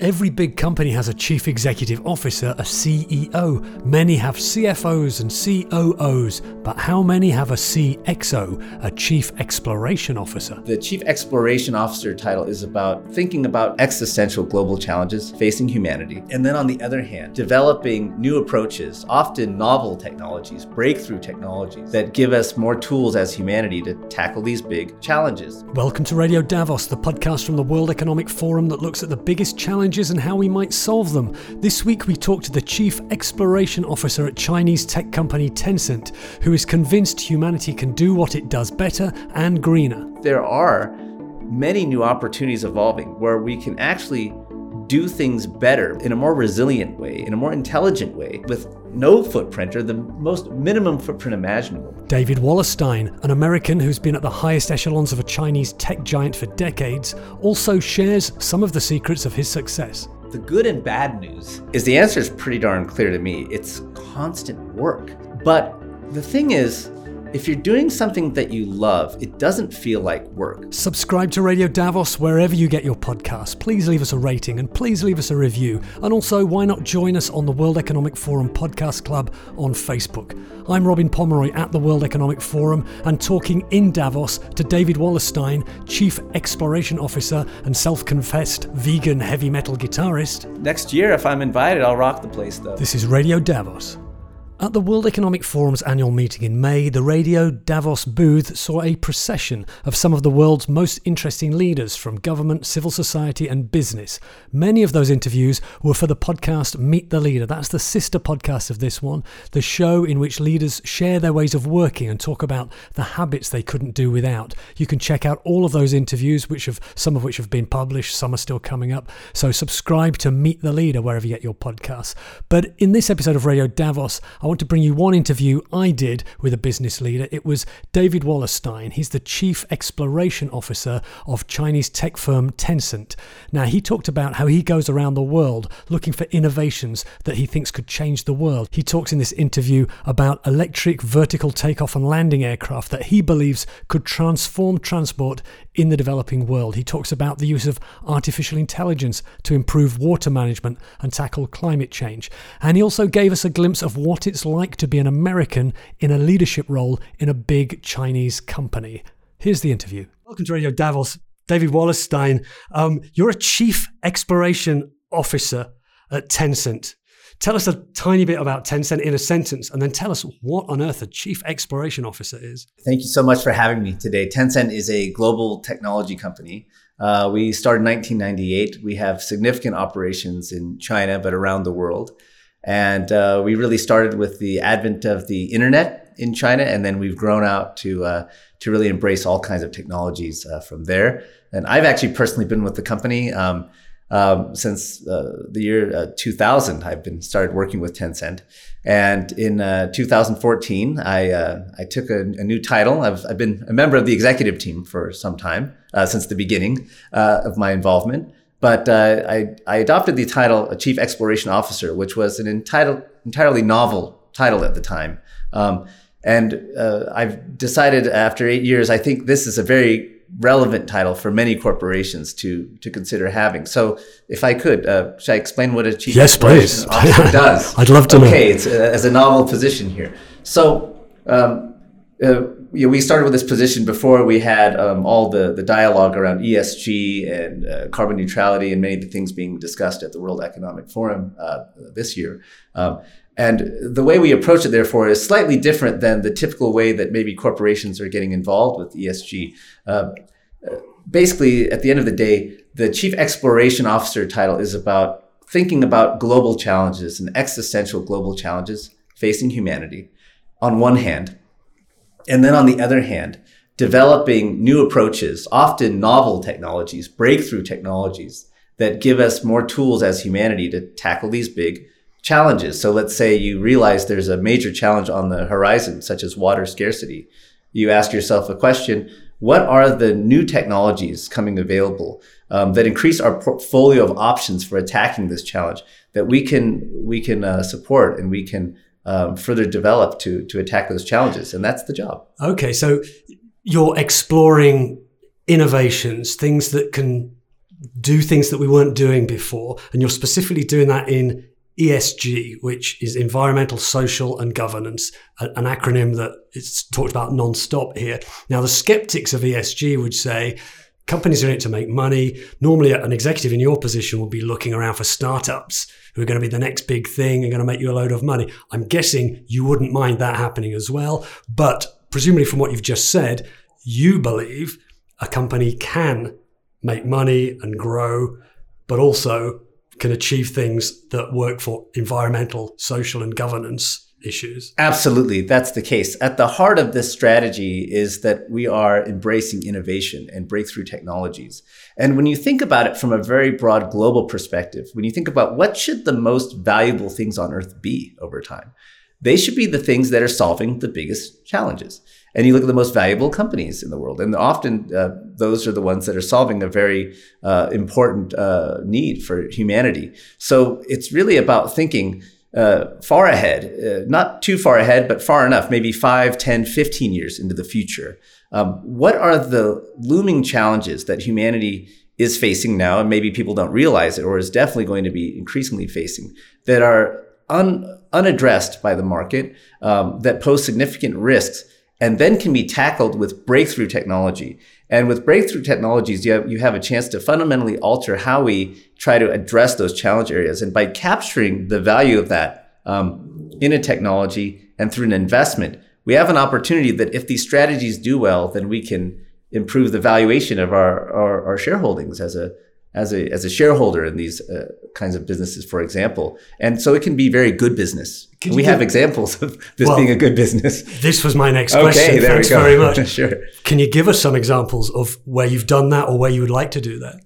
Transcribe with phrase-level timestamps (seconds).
[0.00, 3.84] Every big company has a chief executive officer, a CEO.
[3.84, 10.62] Many have CFOs and COOs, but how many have a CXO, a chief exploration officer?
[10.64, 16.22] The chief exploration officer title is about thinking about existential global challenges facing humanity.
[16.30, 22.14] And then on the other hand, developing new approaches, often novel technologies, breakthrough technologies that
[22.14, 25.64] give us more tools as humanity to tackle these big challenges.
[25.74, 29.16] Welcome to Radio Davos, the podcast from the World Economic Forum that looks at the
[29.16, 31.34] biggest challenges challenges and how we might solve them.
[31.62, 36.52] This week we talked to the Chief Exploration Officer at Chinese tech company Tencent, who
[36.52, 40.06] is convinced humanity can do what it does better and greener.
[40.20, 40.94] There are
[41.40, 44.34] many new opportunities evolving where we can actually
[44.88, 49.22] do things better in a more resilient way, in a more intelligent way, with no
[49.22, 51.92] footprint or the most minimum footprint imaginable.
[52.06, 56.34] David Wallerstein, an American who's been at the highest echelons of a Chinese tech giant
[56.34, 60.08] for decades, also shares some of the secrets of his success.
[60.30, 63.46] The good and bad news is the answer is pretty darn clear to me.
[63.50, 65.12] It's constant work.
[65.42, 65.80] But
[66.12, 66.90] the thing is,
[67.32, 70.72] if you're doing something that you love, it doesn't feel like work.
[70.72, 73.58] Subscribe to Radio Davos wherever you get your podcasts.
[73.58, 75.80] Please leave us a rating and please leave us a review.
[76.02, 80.42] And also, why not join us on the World Economic Forum Podcast Club on Facebook?
[80.68, 85.66] I'm Robin Pomeroy at the World Economic Forum and talking in Davos to David Wallerstein,
[85.86, 90.48] Chief Exploration Officer and self confessed vegan heavy metal guitarist.
[90.58, 92.76] Next year, if I'm invited, I'll rock the place though.
[92.76, 93.98] This is Radio Davos.
[94.60, 98.96] At the World Economic Forum's annual meeting in May, the Radio Davos booth saw a
[98.96, 104.18] procession of some of the world's most interesting leaders from government, civil society, and business.
[104.50, 107.46] Many of those interviews were for the podcast Meet the Leader.
[107.46, 111.54] That's the sister podcast of this one, the show in which leaders share their ways
[111.54, 114.54] of working and talk about the habits they couldn't do without.
[114.76, 117.66] You can check out all of those interviews, which have some of which have been
[117.66, 119.08] published, some are still coming up.
[119.32, 122.16] So subscribe to Meet the Leader wherever you get your podcasts.
[122.48, 126.24] But in this episode of Radio Davos, want to bring you one interview I did
[126.40, 127.28] with a business leader.
[127.30, 128.94] It was David Wallerstein.
[128.94, 133.14] He's the Chief Exploration Officer of Chinese tech firm Tencent.
[133.52, 137.44] Now, he talked about how he goes around the world looking for innovations that he
[137.44, 138.70] thinks could change the world.
[138.72, 143.66] He talks in this interview about electric vertical takeoff and landing aircraft that he believes
[143.88, 145.42] could transform transport
[145.78, 146.74] in the developing world.
[146.74, 151.92] He talks about the use of artificial intelligence to improve water management and tackle climate
[151.92, 152.30] change.
[152.60, 155.72] And he also gave us a glimpse of what it's like to be an American
[156.00, 159.04] in a leadership role in a big Chinese company.
[159.38, 160.06] Here's the interview.
[160.24, 161.16] Welcome to Radio Davos.
[161.46, 165.68] David Wallerstein, um, you're a chief exploration officer
[166.10, 166.96] at Tencent.
[167.40, 170.68] Tell us a tiny bit about Tencent in a sentence, and then tell us what
[170.68, 172.66] on earth a chief exploration officer is.
[172.84, 174.28] Thank you so much for having me today.
[174.28, 176.66] Tencent is a global technology company.
[176.98, 178.78] Uh, we started in 1998.
[178.82, 182.10] We have significant operations in China, but around the world.
[182.64, 186.98] And uh, we really started with the advent of the internet in China, and then
[186.98, 188.28] we've grown out to uh,
[188.60, 191.22] to really embrace all kinds of technologies uh, from there.
[191.52, 193.70] And I've actually personally been with the company um,
[194.10, 196.84] um, since uh, the year uh, 2000.
[196.84, 198.40] I've been started working with Tencent,
[198.84, 203.02] and in uh, 2014, I I took a, a, new title.
[203.02, 205.74] I've, I've been a member of the executive team for some time
[206.06, 208.32] since the beginning of my involvement.
[208.60, 213.62] But uh, I, I adopted the title Chief Exploration Officer, which was an entitled, entirely
[213.62, 215.18] novel title at the time.
[215.52, 215.86] Um,
[216.24, 221.14] and uh, I've decided after eight years, I think this is a very relevant title
[221.14, 223.66] for many corporations to to consider having.
[223.66, 226.86] So, if I could, uh, should I explain what a chief yes, please.
[226.86, 227.76] officer does?
[227.78, 228.30] I'd love to okay, know.
[228.30, 230.14] Okay, it's a, as a novel position here.
[230.42, 231.74] So, um,
[232.22, 235.62] uh, you know, we started with this position before we had um, all the, the
[235.62, 240.12] dialogue around ESG and uh, carbon neutrality and many of the things being discussed at
[240.12, 242.42] the World Economic Forum uh, this year.
[242.74, 243.00] Um,
[243.38, 247.12] and the way we approach it, therefore, is slightly different than the typical way that
[247.12, 249.54] maybe corporations are getting involved with ESG.
[249.86, 250.10] Uh,
[251.10, 255.82] basically, at the end of the day, the Chief Exploration Officer title is about thinking
[255.82, 260.10] about global challenges and existential global challenges facing humanity
[260.60, 261.38] on one hand
[262.28, 263.40] and then on the other hand,
[263.76, 270.68] developing new approaches, often novel technologies, breakthrough technologies that give us more tools as humanity
[270.70, 271.86] to tackle these big
[272.22, 272.80] challenges.
[272.80, 276.66] So let's say you realize there's a major challenge on the horizon, such as water
[276.66, 277.28] scarcity.
[277.72, 283.20] You ask yourself a question, what are the new technologies coming available um, that increase
[283.20, 285.82] our portfolio of options for attacking this challenge
[286.12, 288.76] that we can we can uh, support and we can
[289.06, 292.26] um, further develop to to attack those challenges, and that's the job.
[292.40, 293.02] Okay, so
[293.62, 295.00] you're exploring
[295.46, 297.34] innovations, things that can
[298.00, 299.76] do things that we weren't doing before.
[299.92, 301.47] And you're specifically doing that in
[301.78, 308.20] ESG, which is environmental, social, and governance, an acronym that is talked about non-stop here.
[308.50, 310.58] Now, the skeptics of ESG would say
[311.06, 312.42] companies are in it to make money.
[312.60, 316.40] Normally, an executive in your position will be looking around for startups who are going
[316.40, 318.52] to be the next big thing and going to make you a load of money.
[318.70, 321.26] I'm guessing you wouldn't mind that happening as well.
[321.48, 323.48] But presumably, from what you've just said,
[323.84, 324.78] you believe
[325.20, 326.36] a company can
[326.82, 328.36] make money and grow,
[328.86, 329.60] but also
[329.98, 334.74] can achieve things that work for environmental, social, and governance issues.
[334.78, 336.16] Absolutely, that's the case.
[336.20, 341.62] At the heart of this strategy is that we are embracing innovation and breakthrough technologies.
[341.96, 345.28] And when you think about it from a very broad global perspective, when you think
[345.28, 348.72] about what should the most valuable things on earth be over time,
[349.20, 352.00] they should be the things that are solving the biggest challenges.
[352.34, 355.66] And you look at the most valuable companies in the world, and often uh, those
[355.66, 360.12] are the ones that are solving a very uh, important uh, need for humanity.
[360.38, 362.22] So it's really about thinking
[362.56, 367.12] uh, far ahead, uh, not too far ahead, but far enough, maybe 5, 10, 15
[367.12, 368.18] years into the future.
[368.52, 373.70] Um, what are the looming challenges that humanity is facing now, and maybe people don't
[373.70, 376.34] realize it, or is definitely going to be increasingly facing,
[376.66, 381.64] that are un- unaddressed by the market, um, that pose significant risks
[382.00, 384.58] and then can be tackled with breakthrough technology.
[384.88, 388.80] And with breakthrough technologies, you have, you have a chance to fundamentally alter how we
[388.98, 390.62] try to address those challenge areas.
[390.62, 395.80] And by capturing the value of that um, in a technology and through an investment,
[396.04, 400.00] we have an opportunity that if these strategies do well, then we can improve the
[400.00, 402.52] valuation of our, our, our shareholdings as a,
[402.98, 406.38] as a as a shareholder in these uh, kinds of businesses, for example.
[406.58, 408.26] And so it can be very good business.
[408.50, 410.82] We have examples of this well, being a good business.
[411.00, 412.02] This was my next question.
[412.02, 412.62] Okay, there Thanks we go.
[412.62, 413.08] very much.
[413.18, 413.32] sure.
[413.64, 416.56] Can you give us some examples of where you've done that or where you would
[416.60, 417.20] like to do that?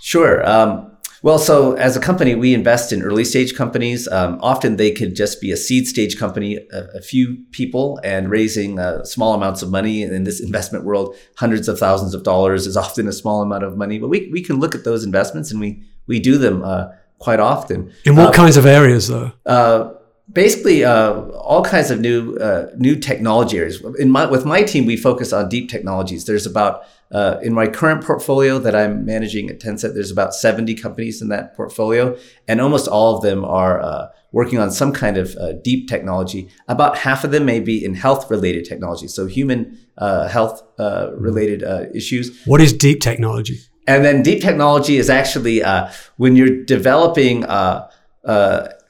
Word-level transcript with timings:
Sure. 0.00 0.48
Um, 0.48 0.96
well, 1.22 1.38
so 1.38 1.72
as 1.74 1.96
a 1.96 2.00
company, 2.00 2.34
we 2.34 2.54
invest 2.54 2.92
in 2.92 3.02
early 3.02 3.24
stage 3.24 3.54
companies. 3.54 4.08
Um, 4.08 4.38
often 4.42 4.76
they 4.76 4.90
could 4.90 5.14
just 5.14 5.40
be 5.40 5.50
a 5.52 5.56
seed 5.56 5.86
stage 5.86 6.18
company, 6.18 6.56
a, 6.72 6.98
a 6.98 7.00
few 7.02 7.44
people, 7.50 8.00
and 8.02 8.30
raising 8.30 8.78
uh, 8.78 9.04
small 9.04 9.34
amounts 9.34 9.62
of 9.62 9.70
money. 9.70 10.02
In 10.02 10.24
this 10.24 10.40
investment 10.40 10.84
world, 10.84 11.14
hundreds 11.36 11.68
of 11.68 11.78
thousands 11.78 12.14
of 12.14 12.22
dollars 12.22 12.66
is 12.66 12.76
often 12.84 13.06
a 13.06 13.12
small 13.12 13.42
amount 13.42 13.64
of 13.64 13.76
money. 13.76 13.98
But 13.98 14.08
we, 14.08 14.30
we 14.32 14.42
can 14.42 14.60
look 14.60 14.74
at 14.74 14.84
those 14.84 15.04
investments 15.04 15.50
and 15.50 15.60
we, 15.60 15.82
we 16.06 16.20
do 16.20 16.38
them 16.38 16.62
uh, 16.64 16.88
quite 17.18 17.40
often. 17.40 17.92
In 18.04 18.16
what 18.16 18.28
uh, 18.28 18.32
kinds 18.32 18.56
of 18.56 18.64
areas, 18.64 19.08
though? 19.08 19.32
Uh, 19.44 19.92
basically 20.32 20.84
uh, 20.84 21.20
all 21.30 21.64
kinds 21.64 21.90
of 21.90 22.00
new 22.00 22.36
uh, 22.36 22.70
new 22.76 22.96
technology 22.96 23.58
areas. 23.58 23.82
In 23.98 24.10
my, 24.10 24.26
with 24.26 24.44
my 24.44 24.62
team, 24.62 24.86
we 24.86 24.96
focus 24.96 25.32
on 25.32 25.48
deep 25.48 25.68
technologies. 25.68 26.24
There's 26.24 26.46
about 26.46 26.84
uh, 27.10 27.38
in 27.42 27.52
my 27.52 27.66
current 27.66 28.04
portfolio 28.04 28.58
that 28.58 28.76
I'm 28.76 29.04
managing 29.04 29.50
at 29.50 29.58
Tencent, 29.58 29.94
there's 29.94 30.12
about 30.12 30.32
70 30.32 30.74
companies 30.76 31.20
in 31.20 31.28
that 31.28 31.56
portfolio, 31.56 32.16
and 32.46 32.60
almost 32.60 32.86
all 32.86 33.16
of 33.16 33.22
them 33.22 33.44
are 33.44 33.80
uh, 33.80 34.08
working 34.30 34.60
on 34.60 34.70
some 34.70 34.92
kind 34.92 35.16
of 35.16 35.34
uh, 35.36 35.54
deep 35.64 35.88
technology. 35.88 36.48
About 36.68 36.98
half 36.98 37.24
of 37.24 37.32
them 37.32 37.44
may 37.44 37.58
be 37.58 37.84
in 37.84 37.94
health 37.94 38.30
related 38.30 38.64
technology, 38.64 39.08
so 39.08 39.26
human 39.26 39.76
uh, 39.98 40.28
health 40.28 40.62
related 40.78 41.62
issues. 41.94 42.40
What 42.44 42.60
is 42.60 42.72
deep 42.72 43.00
technology? 43.00 43.58
And 43.86 44.04
then 44.04 44.22
deep 44.22 44.40
technology 44.40 44.98
is 44.98 45.10
actually 45.10 45.62
when 46.16 46.36
you're 46.36 46.64
developing 46.64 47.44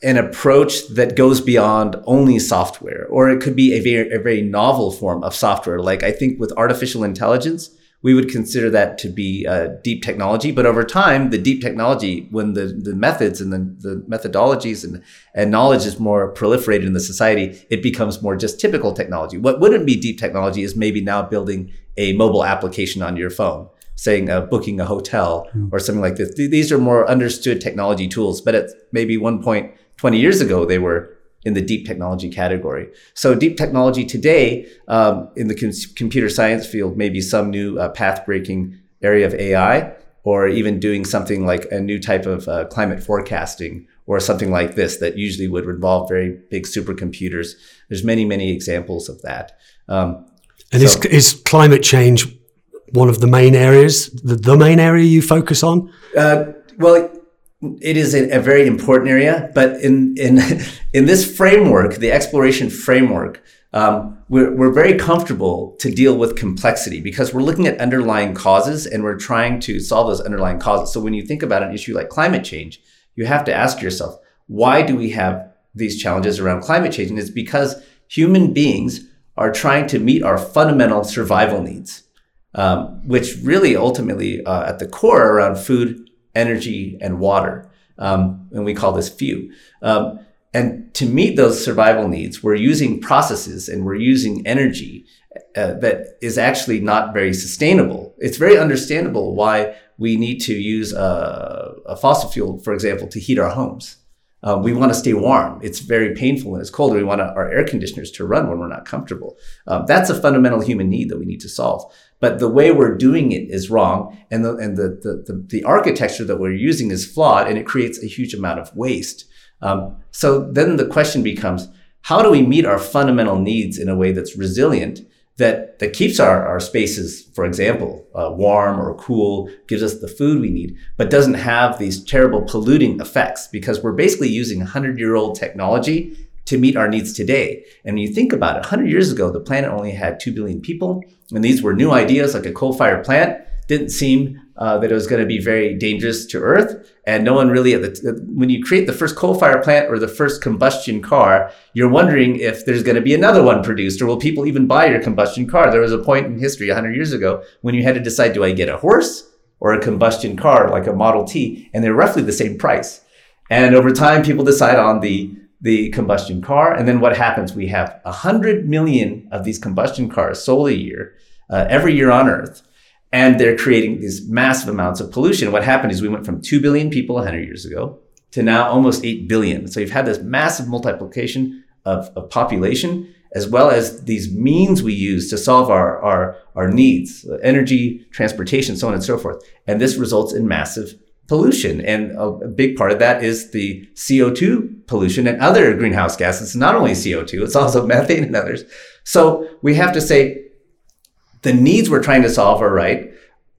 an 0.02 0.16
approach 0.16 0.88
that 0.88 1.14
goes 1.14 1.40
beyond 1.40 1.96
only 2.04 2.38
software, 2.38 3.06
or 3.10 3.30
it 3.30 3.40
could 3.40 3.54
be 3.54 3.74
a 3.74 3.80
very, 3.80 4.10
a 4.10 4.18
very 4.18 4.40
novel 4.42 4.90
form 4.90 5.22
of 5.22 5.34
software. 5.34 5.80
Like 5.80 6.02
I 6.02 6.10
think 6.10 6.40
with 6.40 6.52
artificial 6.56 7.04
intelligence, 7.04 7.70
we 8.02 8.14
would 8.14 8.30
consider 8.30 8.70
that 8.70 8.96
to 8.96 9.10
be 9.10 9.46
uh, 9.46 9.68
deep 9.84 10.02
technology. 10.02 10.52
But 10.52 10.64
over 10.64 10.84
time, 10.84 11.28
the 11.28 11.36
deep 11.36 11.60
technology, 11.60 12.28
when 12.30 12.54
the, 12.54 12.66
the 12.66 12.94
methods 12.94 13.42
and 13.42 13.52
the, 13.52 13.58
the 13.58 13.96
methodologies 14.08 14.84
and, 14.84 15.02
and 15.34 15.50
knowledge 15.50 15.84
is 15.84 16.00
more 16.00 16.32
proliferated 16.32 16.86
in 16.86 16.94
the 16.94 17.00
society, 17.00 17.62
it 17.68 17.82
becomes 17.82 18.22
more 18.22 18.36
just 18.36 18.58
typical 18.58 18.94
technology. 18.94 19.36
What 19.36 19.60
wouldn't 19.60 19.84
be 19.84 19.96
deep 19.96 20.18
technology 20.18 20.62
is 20.62 20.74
maybe 20.74 21.02
now 21.02 21.20
building 21.22 21.72
a 21.98 22.14
mobile 22.14 22.44
application 22.44 23.02
on 23.02 23.18
your 23.18 23.30
phone 23.30 23.68
saying 23.96 24.30
uh, 24.30 24.40
booking 24.40 24.80
a 24.80 24.86
hotel 24.86 25.46
mm. 25.54 25.70
or 25.70 25.78
something 25.78 26.00
like 26.00 26.16
this. 26.16 26.34
These 26.34 26.72
are 26.72 26.78
more 26.78 27.06
understood 27.06 27.60
technology 27.60 28.08
tools, 28.08 28.40
but 28.40 28.54
at 28.54 28.70
maybe 28.92 29.18
one 29.18 29.42
point 29.42 29.74
20 30.00 30.18
years 30.18 30.40
ago, 30.40 30.64
they 30.64 30.78
were 30.78 31.14
in 31.44 31.52
the 31.52 31.60
deep 31.60 31.86
technology 31.86 32.30
category. 32.30 32.88
So 33.12 33.34
deep 33.34 33.58
technology 33.58 34.06
today 34.06 34.66
um, 34.88 35.28
in 35.36 35.48
the 35.48 35.54
com- 35.54 35.72
computer 35.94 36.30
science 36.30 36.66
field 36.66 36.96
may 36.96 37.10
be 37.10 37.20
some 37.20 37.50
new 37.50 37.78
uh, 37.78 37.90
path 37.90 38.24
breaking 38.24 38.78
area 39.02 39.26
of 39.26 39.34
AI 39.34 39.92
or 40.24 40.48
even 40.48 40.80
doing 40.80 41.04
something 41.04 41.44
like 41.44 41.70
a 41.70 41.80
new 41.80 41.98
type 41.98 42.24
of 42.24 42.48
uh, 42.48 42.64
climate 42.68 43.02
forecasting 43.02 43.86
or 44.06 44.20
something 44.20 44.50
like 44.50 44.74
this 44.74 44.96
that 44.98 45.18
usually 45.18 45.48
would 45.48 45.66
involve 45.66 46.08
very 46.08 46.38
big 46.48 46.64
supercomputers. 46.64 47.52
There's 47.90 48.02
many, 48.02 48.24
many 48.24 48.50
examples 48.52 49.10
of 49.10 49.20
that. 49.20 49.52
Um, 49.86 50.26
and 50.72 50.80
so, 50.80 50.98
is, 51.00 51.04
is 51.04 51.42
climate 51.44 51.82
change 51.82 52.26
one 52.92 53.10
of 53.10 53.20
the 53.20 53.26
main 53.26 53.54
areas, 53.54 54.08
the, 54.22 54.36
the 54.36 54.56
main 54.56 54.80
area 54.80 55.04
you 55.04 55.20
focus 55.20 55.62
on? 55.62 55.92
Uh, 56.16 56.52
well, 56.78 57.10
it 57.62 57.96
is 57.96 58.14
a, 58.14 58.30
a, 58.30 58.40
very 58.40 58.66
important 58.66 59.10
area, 59.10 59.50
but 59.54 59.80
in 59.80 60.14
in 60.16 60.38
in 60.92 61.06
this 61.06 61.36
framework, 61.36 61.96
the 61.96 62.10
exploration 62.10 62.70
framework, 62.70 63.42
um, 63.72 64.18
we're, 64.28 64.54
we're 64.54 64.72
very 64.72 64.96
comfortable 64.96 65.76
to 65.80 65.90
deal 65.90 66.16
with 66.16 66.36
complexity 66.36 67.00
because 67.00 67.32
we're 67.32 67.42
looking 67.42 67.66
at 67.66 67.78
underlying 67.80 68.34
causes 68.34 68.86
and 68.86 69.02
we're 69.02 69.16
trying 69.16 69.60
to 69.60 69.78
solve 69.78 70.08
those 70.08 70.20
underlying 70.20 70.58
causes. 70.58 70.92
So 70.92 71.00
when 71.00 71.14
you 71.14 71.24
think 71.24 71.42
about 71.42 71.62
an 71.62 71.72
issue 71.72 71.94
like 71.94 72.08
climate 72.08 72.44
change, 72.44 72.80
you 73.14 73.26
have 73.26 73.44
to 73.44 73.54
ask 73.54 73.80
yourself, 73.80 74.18
why 74.46 74.82
do 74.82 74.96
we 74.96 75.10
have 75.10 75.52
these 75.74 76.02
challenges 76.02 76.40
around 76.40 76.62
climate 76.62 76.92
change? 76.92 77.10
And 77.10 77.18
it's 77.18 77.30
because 77.30 77.80
human 78.08 78.52
beings 78.52 79.02
are 79.36 79.52
trying 79.52 79.86
to 79.88 79.98
meet 80.00 80.22
our 80.24 80.36
fundamental 80.36 81.04
survival 81.04 81.62
needs, 81.62 82.02
um, 82.54 83.06
which 83.06 83.36
really 83.42 83.76
ultimately 83.76 84.44
uh, 84.44 84.64
at 84.64 84.80
the 84.80 84.88
core 84.88 85.32
around 85.32 85.56
food 85.56 86.09
energy, 86.34 86.98
and 87.00 87.18
water. 87.18 87.70
Um, 87.98 88.48
and 88.52 88.64
we 88.64 88.74
call 88.74 88.92
this 88.92 89.08
few. 89.08 89.52
Um, 89.82 90.20
and 90.52 90.92
to 90.94 91.06
meet 91.06 91.36
those 91.36 91.62
survival 91.64 92.08
needs, 92.08 92.42
we're 92.42 92.56
using 92.56 93.00
processes 93.00 93.68
and 93.68 93.84
we're 93.84 93.94
using 93.94 94.44
energy 94.46 95.06
uh, 95.54 95.74
that 95.74 96.18
is 96.20 96.38
actually 96.38 96.80
not 96.80 97.14
very 97.14 97.32
sustainable. 97.32 98.14
It's 98.18 98.36
very 98.36 98.58
understandable 98.58 99.34
why 99.36 99.76
we 99.96 100.16
need 100.16 100.40
to 100.40 100.54
use 100.54 100.92
a, 100.92 101.74
a 101.86 101.96
fossil 101.96 102.30
fuel, 102.30 102.58
for 102.60 102.72
example, 102.72 103.06
to 103.08 103.20
heat 103.20 103.38
our 103.38 103.50
homes. 103.50 103.96
Uh, 104.42 104.58
we 104.62 104.72
want 104.72 104.90
to 104.90 104.98
stay 104.98 105.12
warm. 105.12 105.60
It's 105.62 105.80
very 105.80 106.14
painful 106.14 106.50
when 106.50 106.60
it's 106.60 106.70
cold. 106.70 106.94
We 106.94 107.04
want 107.04 107.20
our 107.20 107.50
air 107.50 107.64
conditioners 107.64 108.10
to 108.12 108.26
run 108.26 108.48
when 108.48 108.58
we're 108.58 108.68
not 108.68 108.86
comfortable. 108.86 109.36
Um, 109.66 109.84
that's 109.86 110.08
a 110.08 110.20
fundamental 110.20 110.60
human 110.60 110.88
need 110.88 111.10
that 111.10 111.18
we 111.18 111.26
need 111.26 111.40
to 111.40 111.48
solve. 111.48 111.92
But 112.20 112.38
the 112.38 112.48
way 112.48 112.70
we're 112.70 112.96
doing 112.96 113.32
it 113.32 113.50
is 113.50 113.70
wrong, 113.70 114.18
and 114.30 114.44
the 114.44 114.56
and 114.56 114.76
the 114.76 114.88
the, 114.88 115.24
the, 115.26 115.46
the 115.48 115.64
architecture 115.64 116.24
that 116.24 116.38
we're 116.38 116.52
using 116.52 116.90
is 116.90 117.10
flawed, 117.10 117.48
and 117.48 117.58
it 117.58 117.66
creates 117.66 118.02
a 118.02 118.06
huge 118.06 118.34
amount 118.34 118.60
of 118.60 118.74
waste. 118.76 119.26
Um, 119.62 119.96
so 120.10 120.50
then 120.50 120.76
the 120.76 120.86
question 120.86 121.22
becomes, 121.22 121.68
how 122.02 122.22
do 122.22 122.30
we 122.30 122.42
meet 122.42 122.64
our 122.64 122.78
fundamental 122.78 123.38
needs 123.38 123.78
in 123.78 123.88
a 123.88 123.96
way 123.96 124.12
that's 124.12 124.36
resilient, 124.36 125.00
that, 125.36 125.78
that 125.78 125.92
keeps 125.92 126.20
our, 126.20 126.46
our 126.46 126.60
spaces, 126.60 127.28
for 127.34 127.44
example, 127.44 128.06
uh, 128.14 128.30
warm 128.30 128.78
or 128.78 128.94
cool, 128.94 129.50
gives 129.68 129.82
us 129.82 130.00
the 130.00 130.08
food 130.08 130.40
we 130.40 130.50
need, 130.50 130.76
but 130.96 131.10
doesn't 131.10 131.34
have 131.34 131.78
these 131.78 132.04
terrible 132.04 132.42
polluting 132.42 133.00
effects 133.00 133.48
because 133.48 133.82
we're 133.82 133.92
basically 133.92 134.28
using 134.28 134.58
100 134.58 134.98
year 134.98 135.14
old 135.14 135.34
technology 135.34 136.16
to 136.46 136.58
meet 136.58 136.76
our 136.76 136.88
needs 136.88 137.12
today. 137.12 137.64
And 137.84 137.94
when 137.94 138.02
you 138.02 138.12
think 138.12 138.32
about 138.32 138.56
it, 138.56 138.60
100 138.60 138.90
years 138.90 139.12
ago, 139.12 139.30
the 139.30 139.40
planet 139.40 139.70
only 139.70 139.92
had 139.92 140.20
2 140.20 140.32
billion 140.32 140.60
people, 140.60 141.02
and 141.32 141.44
these 141.44 141.62
were 141.62 141.74
new 141.74 141.90
ideas 141.90 142.34
like 142.34 142.46
a 142.46 142.52
coal 142.52 142.72
fired 142.72 143.04
plant. 143.04 143.40
Didn't 143.68 143.90
seem 143.90 144.40
uh, 144.60 144.76
that 144.78 144.90
it 144.90 144.94
was 144.94 145.06
going 145.06 145.22
to 145.22 145.26
be 145.26 145.38
very 145.38 145.74
dangerous 145.74 146.26
to 146.26 146.38
Earth. 146.38 146.86
And 147.06 147.24
no 147.24 147.32
one 147.32 147.48
really, 147.48 147.74
the, 147.74 148.22
when 148.28 148.50
you 148.50 148.62
create 148.62 148.86
the 148.86 148.92
first 148.92 149.16
coal 149.16 149.34
fired 149.34 149.64
plant 149.64 149.88
or 149.88 149.98
the 149.98 150.06
first 150.06 150.42
combustion 150.42 151.00
car, 151.00 151.50
you're 151.72 151.88
wondering 151.88 152.36
if 152.36 152.66
there's 152.66 152.82
going 152.82 152.96
to 152.96 153.00
be 153.00 153.14
another 153.14 153.42
one 153.42 153.62
produced 153.62 154.02
or 154.02 154.06
will 154.06 154.18
people 154.18 154.44
even 154.44 154.66
buy 154.66 154.86
your 154.86 155.00
combustion 155.00 155.46
car? 155.46 155.70
There 155.70 155.80
was 155.80 155.92
a 155.92 155.98
point 155.98 156.26
in 156.26 156.38
history 156.38 156.68
100 156.68 156.94
years 156.94 157.14
ago 157.14 157.42
when 157.62 157.74
you 157.74 157.82
had 157.82 157.94
to 157.94 158.02
decide 158.02 158.34
do 158.34 158.44
I 158.44 158.52
get 158.52 158.68
a 158.68 158.76
horse 158.76 159.30
or 159.60 159.72
a 159.72 159.80
combustion 159.80 160.36
car 160.36 160.68
like 160.70 160.86
a 160.86 160.92
Model 160.92 161.24
T? 161.24 161.70
And 161.72 161.82
they're 161.82 161.94
roughly 161.94 162.22
the 162.22 162.32
same 162.32 162.58
price. 162.58 163.00
And 163.48 163.74
over 163.74 163.90
time, 163.90 164.22
people 164.22 164.44
decide 164.44 164.78
on 164.78 165.00
the 165.00 165.34
the 165.60 165.90
combustion 165.90 166.40
car. 166.40 166.74
And 166.74 166.88
then 166.88 167.00
what 167.00 167.16
happens? 167.16 167.54
We 167.54 167.68
have 167.68 168.00
100 168.04 168.68
million 168.68 169.28
of 169.30 169.44
these 169.44 169.58
combustion 169.58 170.08
cars 170.08 170.42
sold 170.42 170.68
a 170.68 170.76
year, 170.76 171.14
uh, 171.50 171.66
every 171.68 171.94
year 171.94 172.10
on 172.10 172.28
Earth 172.28 172.62
and 173.12 173.38
they're 173.40 173.56
creating 173.56 174.00
these 174.00 174.28
massive 174.28 174.68
amounts 174.68 175.00
of 175.00 175.10
pollution. 175.10 175.52
What 175.52 175.64
happened 175.64 175.92
is 175.92 176.00
we 176.00 176.08
went 176.08 176.24
from 176.24 176.40
2 176.40 176.60
billion 176.60 176.90
people 176.90 177.16
100 177.16 177.40
years 177.40 177.64
ago 177.64 177.98
to 178.32 178.42
now 178.42 178.68
almost 178.68 179.04
8 179.04 179.28
billion. 179.28 179.66
So 179.66 179.80
you've 179.80 179.90
had 179.90 180.06
this 180.06 180.20
massive 180.20 180.68
multiplication 180.68 181.64
of, 181.84 182.10
of 182.16 182.30
population 182.30 183.12
as 183.32 183.48
well 183.48 183.70
as 183.70 184.04
these 184.04 184.32
means 184.34 184.82
we 184.82 184.92
use 184.92 185.30
to 185.30 185.38
solve 185.38 185.70
our, 185.70 186.00
our, 186.02 186.36
our 186.56 186.68
needs, 186.68 187.28
energy, 187.42 188.04
transportation, 188.10 188.76
so 188.76 188.88
on 188.88 188.94
and 188.94 189.04
so 189.04 189.16
forth. 189.16 189.40
And 189.68 189.80
this 189.80 189.96
results 189.96 190.32
in 190.32 190.48
massive 190.48 190.94
pollution. 191.30 191.80
And 191.80 192.10
a, 192.18 192.48
big 192.48 192.74
part 192.74 192.90
of 192.90 192.98
that 192.98 193.22
is 193.22 193.52
the 193.52 193.88
CO2 193.94 194.88
pollution 194.88 195.28
and 195.28 195.40
other 195.40 195.72
greenhouse 195.74 196.16
gases. 196.16 196.56
Not 196.56 196.74
only 196.74 196.90
CO2, 196.90 197.44
it's 197.44 197.54
also 197.54 197.86
methane 197.92 198.24
and 198.24 198.34
others. 198.34 198.64
So 199.04 199.48
we 199.62 199.76
have 199.76 199.92
to 199.92 200.00
say, 200.00 200.46
the 201.42 201.52
needs 201.52 201.88
we're 201.88 202.02
trying 202.02 202.22
to 202.22 202.28
solve 202.28 202.60
are 202.60 202.74
right. 202.74 203.12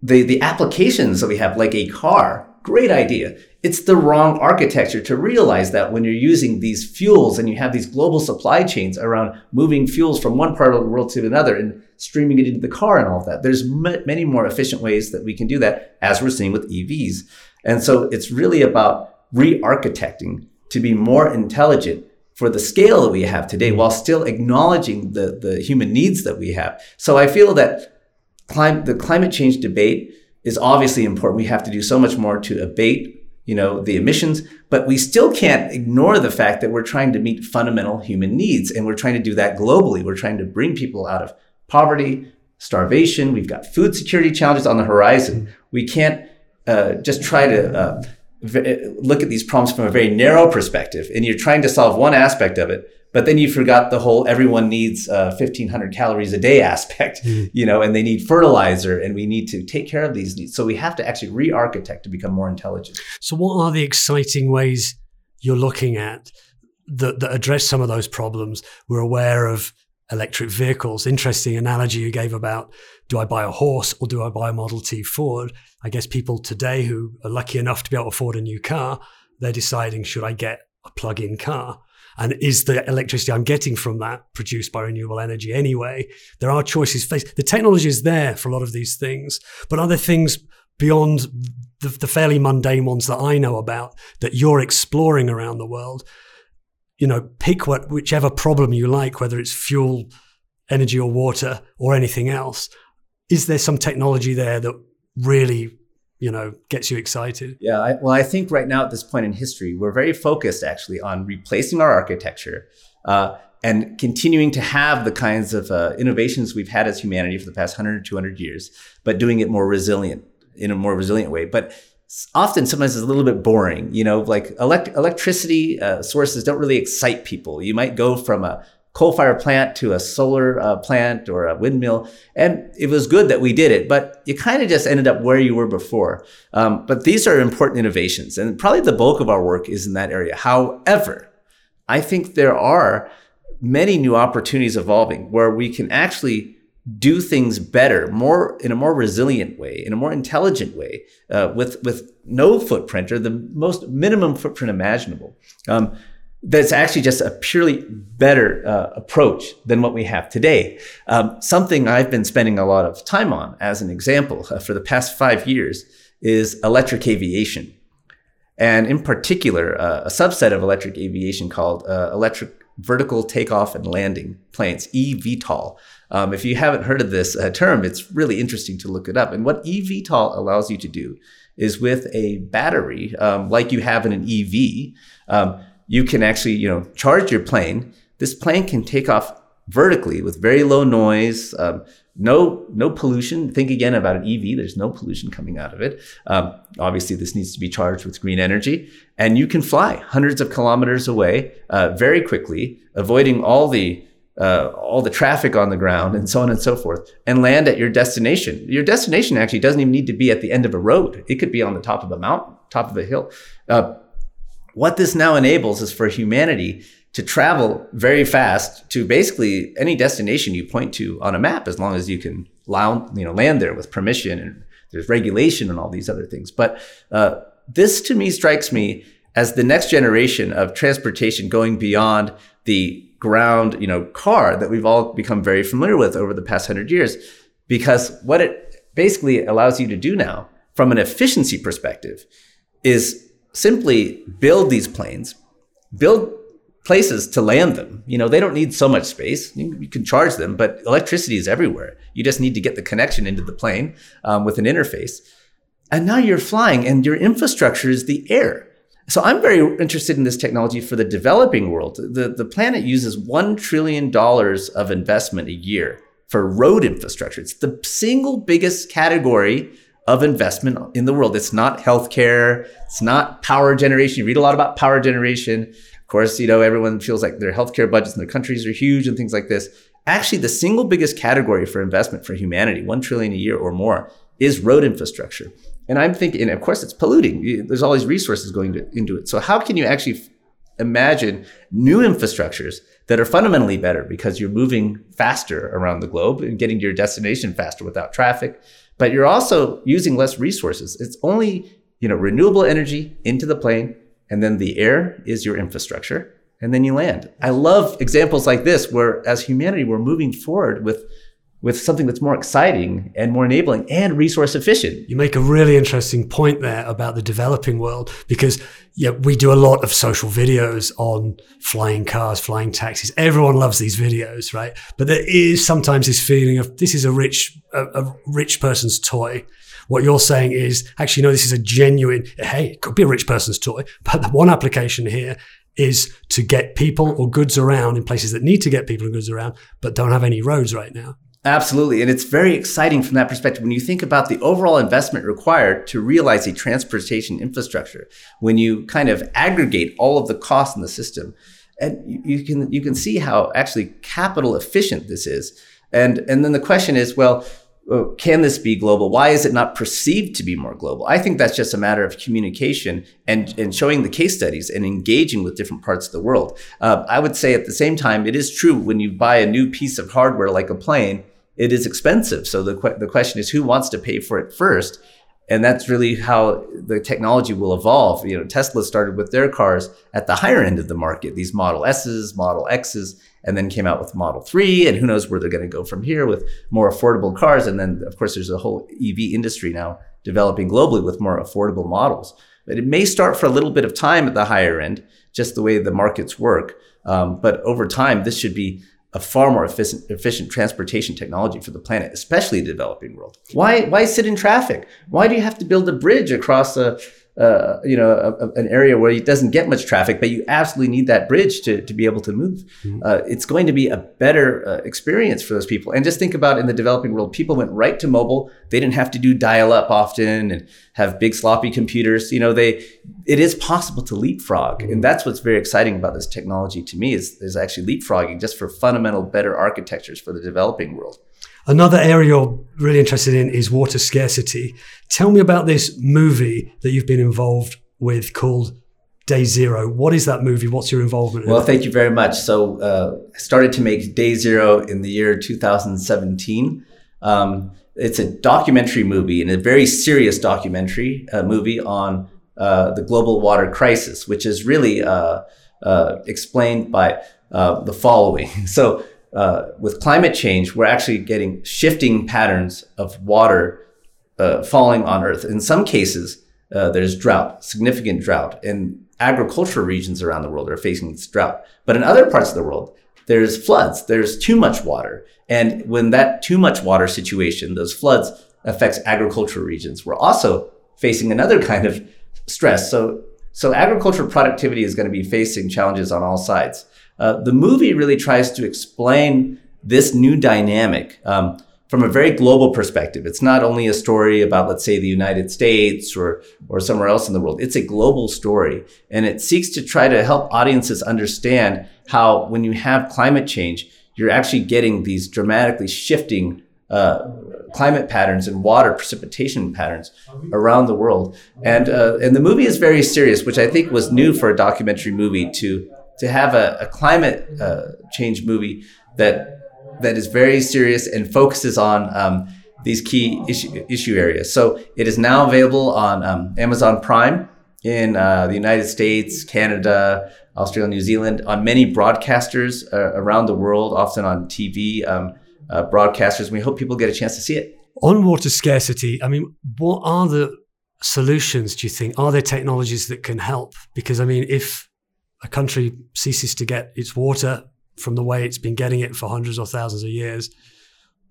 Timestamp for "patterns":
462.28-462.84, 508.10-508.48, 509.74-510.12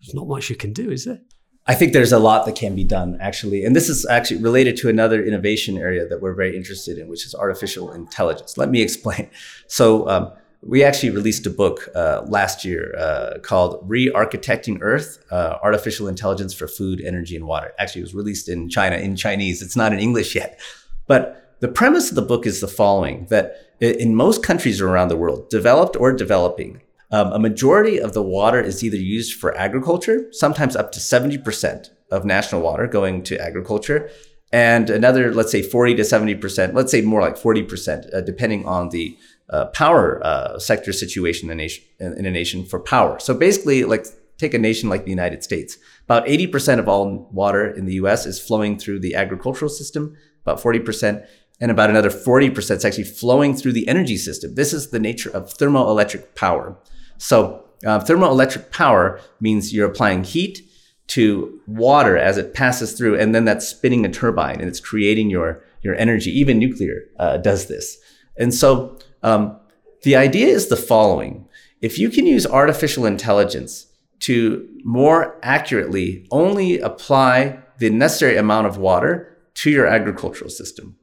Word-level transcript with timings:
there's 0.00 0.14
not 0.14 0.26
much 0.26 0.50
you 0.50 0.56
can 0.56 0.72
do, 0.72 0.90
is 0.90 1.04
there? 1.04 1.20
I 1.66 1.74
think 1.74 1.92
there's 1.92 2.12
a 2.12 2.18
lot 2.18 2.46
that 2.46 2.56
can 2.56 2.74
be 2.74 2.84
done 2.84 3.18
actually. 3.20 3.64
And 3.64 3.76
this 3.76 3.88
is 3.88 4.06
actually 4.06 4.42
related 4.42 4.76
to 4.78 4.88
another 4.88 5.24
innovation 5.24 5.76
area 5.76 6.06
that 6.08 6.20
we're 6.20 6.34
very 6.34 6.56
interested 6.56 6.98
in, 6.98 7.08
which 7.08 7.24
is 7.26 7.34
artificial 7.34 7.92
intelligence. 7.92 8.56
Let 8.56 8.70
me 8.70 8.82
explain. 8.82 9.30
So, 9.66 10.08
um, 10.08 10.32
we 10.62 10.84
actually 10.84 11.10
released 11.10 11.46
a 11.46 11.50
book 11.50 11.88
uh, 11.94 12.22
last 12.26 12.64
year 12.64 12.94
uh, 12.98 13.38
called 13.42 13.82
Re 13.88 14.10
Architecting 14.10 14.78
Earth 14.82 15.24
uh, 15.30 15.56
Artificial 15.62 16.06
Intelligence 16.06 16.52
for 16.52 16.68
Food, 16.68 17.00
Energy, 17.00 17.34
and 17.34 17.46
Water. 17.46 17.72
Actually, 17.78 18.02
it 18.02 18.04
was 18.04 18.14
released 18.14 18.48
in 18.48 18.68
China 18.68 18.96
in 18.96 19.16
Chinese. 19.16 19.62
It's 19.62 19.76
not 19.76 19.92
in 19.92 19.98
English 19.98 20.34
yet. 20.34 20.60
But 21.06 21.56
the 21.60 21.68
premise 21.68 22.10
of 22.10 22.14
the 22.14 22.22
book 22.22 22.46
is 22.46 22.60
the 22.60 22.68
following 22.68 23.26
that 23.30 23.69
in 23.80 24.14
most 24.14 24.42
countries 24.42 24.80
around 24.80 25.08
the 25.08 25.16
world, 25.16 25.48
developed 25.48 25.96
or 25.96 26.12
developing, 26.12 26.82
um, 27.10 27.32
a 27.32 27.38
majority 27.38 27.98
of 27.98 28.12
the 28.12 28.22
water 28.22 28.60
is 28.60 28.84
either 28.84 28.96
used 28.96 29.38
for 29.38 29.56
agriculture, 29.56 30.28
sometimes 30.32 30.76
up 30.76 30.92
to 30.92 31.00
70% 31.00 31.90
of 32.10 32.24
national 32.24 32.60
water 32.60 32.86
going 32.86 33.22
to 33.24 33.40
agriculture, 33.40 34.10
and 34.52 34.90
another, 34.90 35.32
let's 35.32 35.52
say 35.52 35.62
40 35.62 35.96
to 35.96 36.02
70%, 36.02 36.74
let's 36.74 36.90
say 36.90 37.00
more 37.02 37.20
like 37.20 37.36
40%, 37.36 38.14
uh, 38.14 38.20
depending 38.20 38.66
on 38.66 38.90
the 38.90 39.16
uh, 39.48 39.66
power 39.66 40.24
uh, 40.24 40.58
sector 40.58 40.92
situation 40.92 41.48
in 41.48 41.52
a, 41.52 41.62
nation, 41.62 41.84
in 41.98 42.26
a 42.26 42.30
nation 42.30 42.64
for 42.64 42.80
power. 42.80 43.18
So 43.18 43.34
basically, 43.34 43.84
like 43.84 44.06
take 44.38 44.54
a 44.54 44.58
nation 44.58 44.88
like 44.88 45.04
the 45.04 45.10
United 45.10 45.42
States, 45.42 45.78
about 46.04 46.26
80% 46.26 46.78
of 46.78 46.88
all 46.88 47.28
water 47.32 47.68
in 47.68 47.84
the 47.84 47.94
US 47.94 48.26
is 48.26 48.40
flowing 48.40 48.78
through 48.78 49.00
the 49.00 49.14
agricultural 49.14 49.68
system, 49.68 50.16
about 50.42 50.60
40%, 50.60 51.26
and 51.60 51.70
about 51.70 51.90
another 51.90 52.10
40% 52.10 52.56
is 52.76 52.84
actually 52.84 53.04
flowing 53.04 53.54
through 53.54 53.72
the 53.72 53.86
energy 53.86 54.16
system. 54.16 54.54
This 54.54 54.72
is 54.72 54.90
the 54.90 54.98
nature 54.98 55.30
of 55.30 55.52
thermoelectric 55.56 56.34
power. 56.34 56.76
So 57.18 57.64
uh, 57.84 58.00
thermoelectric 58.00 58.70
power 58.70 59.20
means 59.40 59.72
you're 59.72 59.88
applying 59.88 60.24
heat 60.24 60.66
to 61.08 61.60
water 61.66 62.16
as 62.16 62.38
it 62.38 62.54
passes 62.54 62.92
through, 62.92 63.18
and 63.18 63.34
then 63.34 63.44
that's 63.44 63.66
spinning 63.66 64.04
a 64.04 64.08
turbine 64.08 64.60
and 64.60 64.68
it's 64.68 64.80
creating 64.80 65.28
your 65.28 65.62
your 65.82 65.94
energy. 65.96 66.30
Even 66.30 66.58
nuclear 66.58 67.02
uh, 67.18 67.36
does 67.38 67.66
this. 67.66 67.98
And 68.36 68.54
so 68.54 68.98
um, 69.22 69.58
the 70.02 70.14
idea 70.14 70.46
is 70.46 70.68
the 70.68 70.76
following: 70.76 71.48
if 71.80 71.98
you 71.98 72.10
can 72.10 72.26
use 72.26 72.46
artificial 72.46 73.06
intelligence 73.06 73.86
to 74.20 74.68
more 74.84 75.36
accurately 75.42 76.26
only 76.30 76.78
apply 76.78 77.58
the 77.78 77.90
necessary 77.90 78.36
amount 78.36 78.66
of 78.66 78.76
water 78.76 79.36
to 79.54 79.70
your 79.70 79.86
agricultural 79.86 80.50
system 80.50 80.96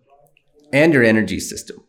and 0.73 0.93
your 0.93 1.03
energy 1.03 1.39
system, 1.39 1.83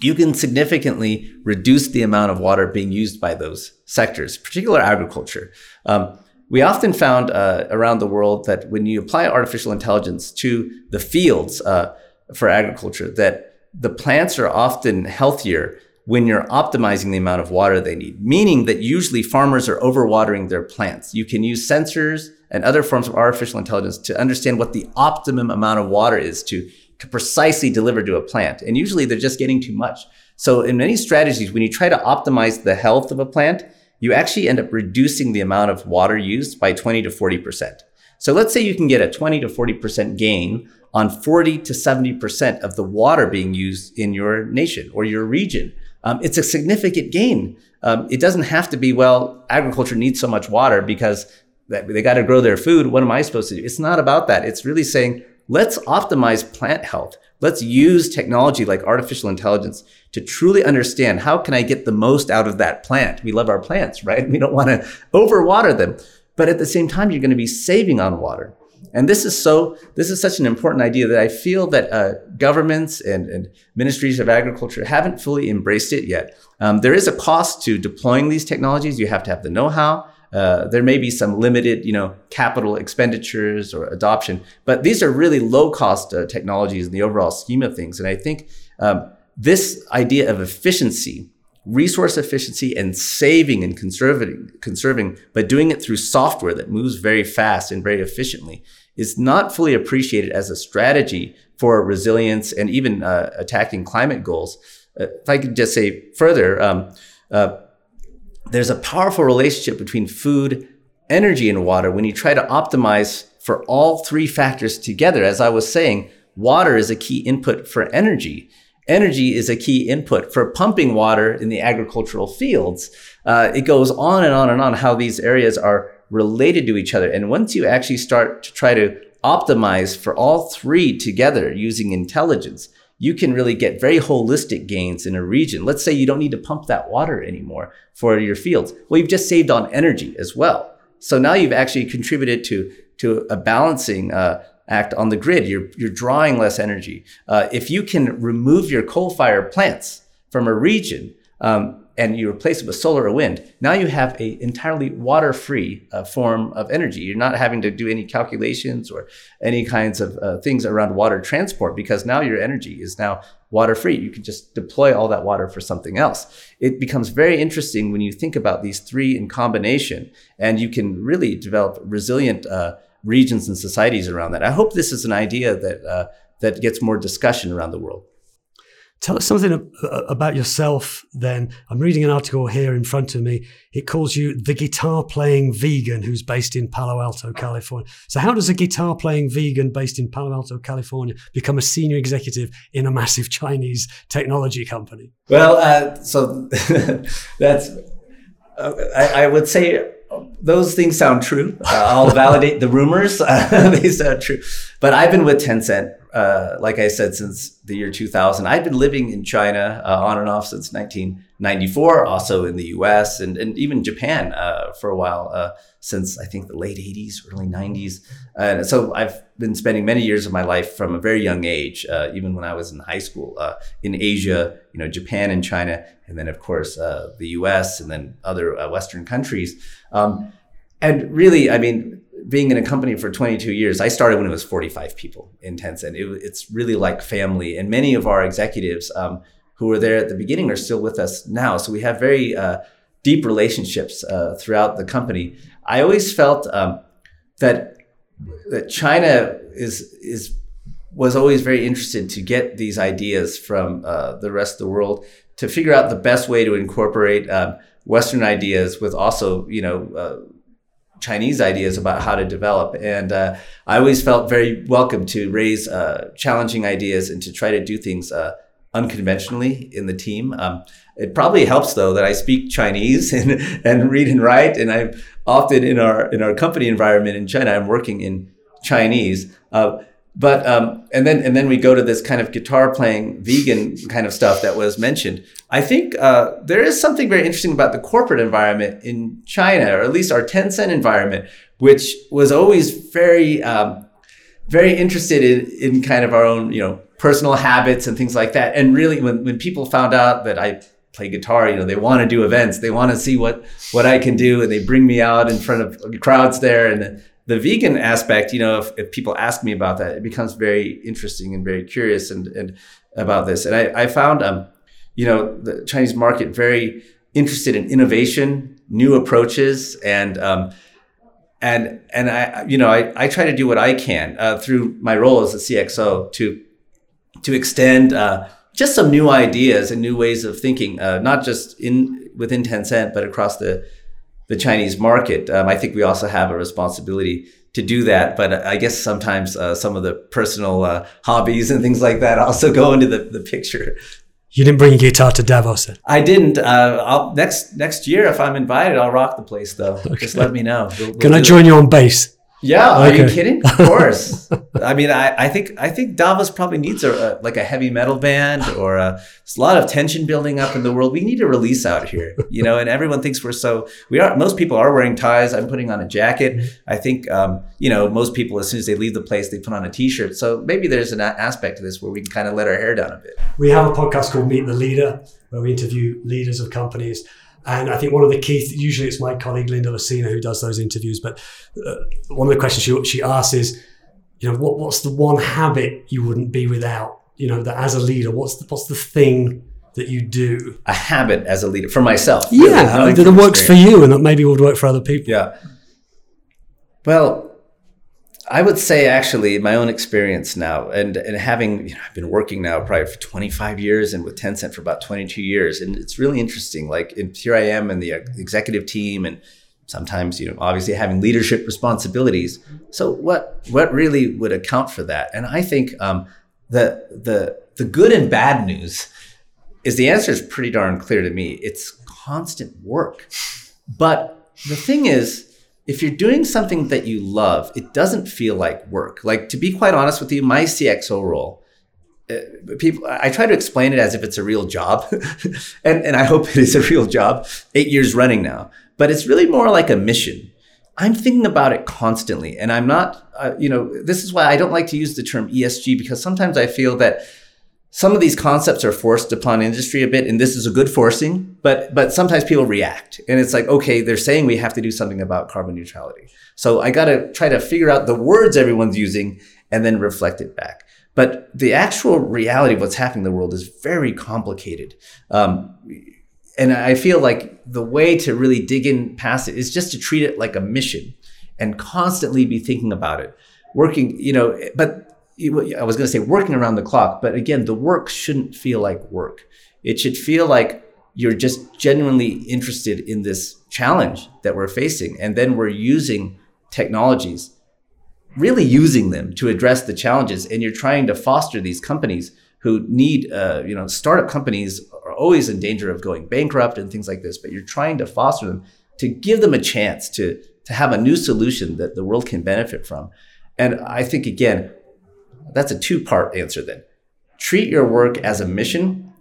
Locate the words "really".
54.64-54.84, 85.12-85.38, 133.34-133.54, 171.04-171.36, 231.10-231.50, 236.50-236.74, 298.74-299.00, 392.78-392.92, 406.00-406.18, 413.72-414.16, 439.06-439.26, 468.14-468.38, 488.16-488.44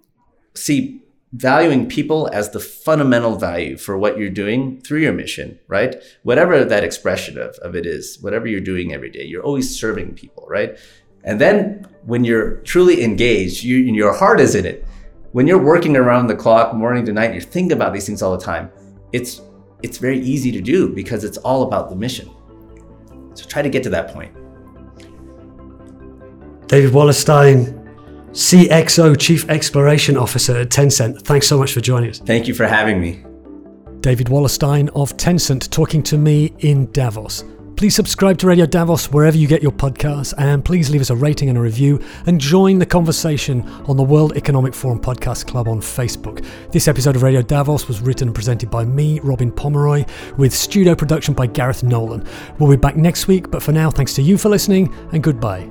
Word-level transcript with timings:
See 0.53 1.03
valuing 1.33 1.89
people 1.89 2.29
as 2.31 2.51
the 2.51 2.59
fundamental 2.59 3.35
value 3.35 3.75
for 3.75 3.97
what 3.97 4.19
you're 4.19 4.29
doing 4.29 4.79
through 4.81 4.99
your 4.99 5.13
mission, 5.13 5.59
right? 5.67 5.95
Whatever 6.21 6.63
that 6.63 6.83
expression 6.83 7.39
of, 7.39 7.55
of 7.55 7.75
it 7.75 7.87
is, 7.87 8.19
whatever 8.21 8.47
you're 8.47 8.61
doing 8.61 8.93
every 8.93 9.09
day, 9.09 9.25
you're 9.25 9.43
always 9.43 9.77
serving 9.77 10.13
people, 10.13 10.45
right? 10.47 10.77
And 11.23 11.41
then 11.41 11.87
when 12.03 12.23
you're 12.23 12.57
truly 12.57 13.03
engaged, 13.03 13.63
you, 13.63 13.77
your 13.77 14.13
heart 14.13 14.39
is 14.39 14.53
in 14.53 14.65
it. 14.65 14.85
When 15.31 15.47
you're 15.47 15.63
working 15.63 15.97
around 15.97 16.27
the 16.27 16.35
clock, 16.35 16.75
morning 16.75 17.03
to 17.05 17.13
night, 17.13 17.33
you're 17.33 17.41
thinking 17.41 17.71
about 17.71 17.93
these 17.93 18.05
things 18.05 18.21
all 18.21 18.37
the 18.37 18.43
time. 18.43 18.71
It's 19.11 19.41
it's 19.81 19.97
very 19.97 20.19
easy 20.19 20.51
to 20.51 20.61
do 20.61 20.87
because 20.87 21.25
it's 21.25 21.37
all 21.39 21.63
about 21.63 21.89
the 21.89 21.95
mission. 21.95 22.29
So 23.33 23.45
try 23.45 23.61
to 23.61 23.69
get 23.69 23.83
to 23.83 23.89
that 23.89 24.13
point. 24.13 24.33
David 26.73 26.89
Wallerstein, 26.89 27.71
CXO 28.31 29.15
Chief 29.19 29.47
Exploration 29.47 30.17
Officer 30.17 30.57
at 30.57 30.69
Tencent. 30.69 31.21
Thanks 31.21 31.45
so 31.45 31.59
much 31.59 31.71
for 31.71 31.81
joining 31.81 32.09
us. 32.09 32.17
Thank 32.17 32.47
you 32.47 32.55
for 32.55 32.65
having 32.65 32.99
me. 32.99 33.23
David 33.99 34.25
Wallerstein 34.25 34.89
of 34.95 35.15
Tencent 35.15 35.69
talking 35.69 36.01
to 36.01 36.17
me 36.17 36.51
in 36.61 36.91
Davos. 36.91 37.43
Please 37.75 37.95
subscribe 37.95 38.39
to 38.39 38.47
Radio 38.47 38.65
Davos 38.65 39.11
wherever 39.11 39.37
you 39.37 39.47
get 39.47 39.61
your 39.61 39.71
podcasts, 39.71 40.33
and 40.39 40.65
please 40.65 40.89
leave 40.89 41.01
us 41.01 41.11
a 41.11 41.15
rating 41.15 41.47
and 41.47 41.59
a 41.59 41.61
review 41.61 42.01
and 42.25 42.41
join 42.41 42.79
the 42.79 42.87
conversation 42.87 43.61
on 43.85 43.95
the 43.95 44.01
World 44.01 44.35
Economic 44.35 44.73
Forum 44.73 44.99
Podcast 44.99 45.45
Club 45.45 45.67
on 45.67 45.79
Facebook. 45.79 46.43
This 46.71 46.87
episode 46.87 47.15
of 47.15 47.21
Radio 47.21 47.43
Davos 47.43 47.87
was 47.87 48.01
written 48.01 48.29
and 48.29 48.35
presented 48.35 48.71
by 48.71 48.83
me, 48.83 49.19
Robin 49.19 49.51
Pomeroy, 49.51 50.05
with 50.37 50.51
studio 50.51 50.95
production 50.95 51.35
by 51.35 51.45
Gareth 51.45 51.83
Nolan. 51.83 52.27
We'll 52.57 52.71
be 52.71 52.77
back 52.77 52.95
next 52.95 53.27
week, 53.27 53.51
but 53.51 53.61
for 53.61 53.73
now, 53.73 53.91
thanks 53.91 54.15
to 54.15 54.23
you 54.23 54.39
for 54.39 54.49
listening 54.49 54.91
and 55.11 55.21
goodbye. 55.21 55.69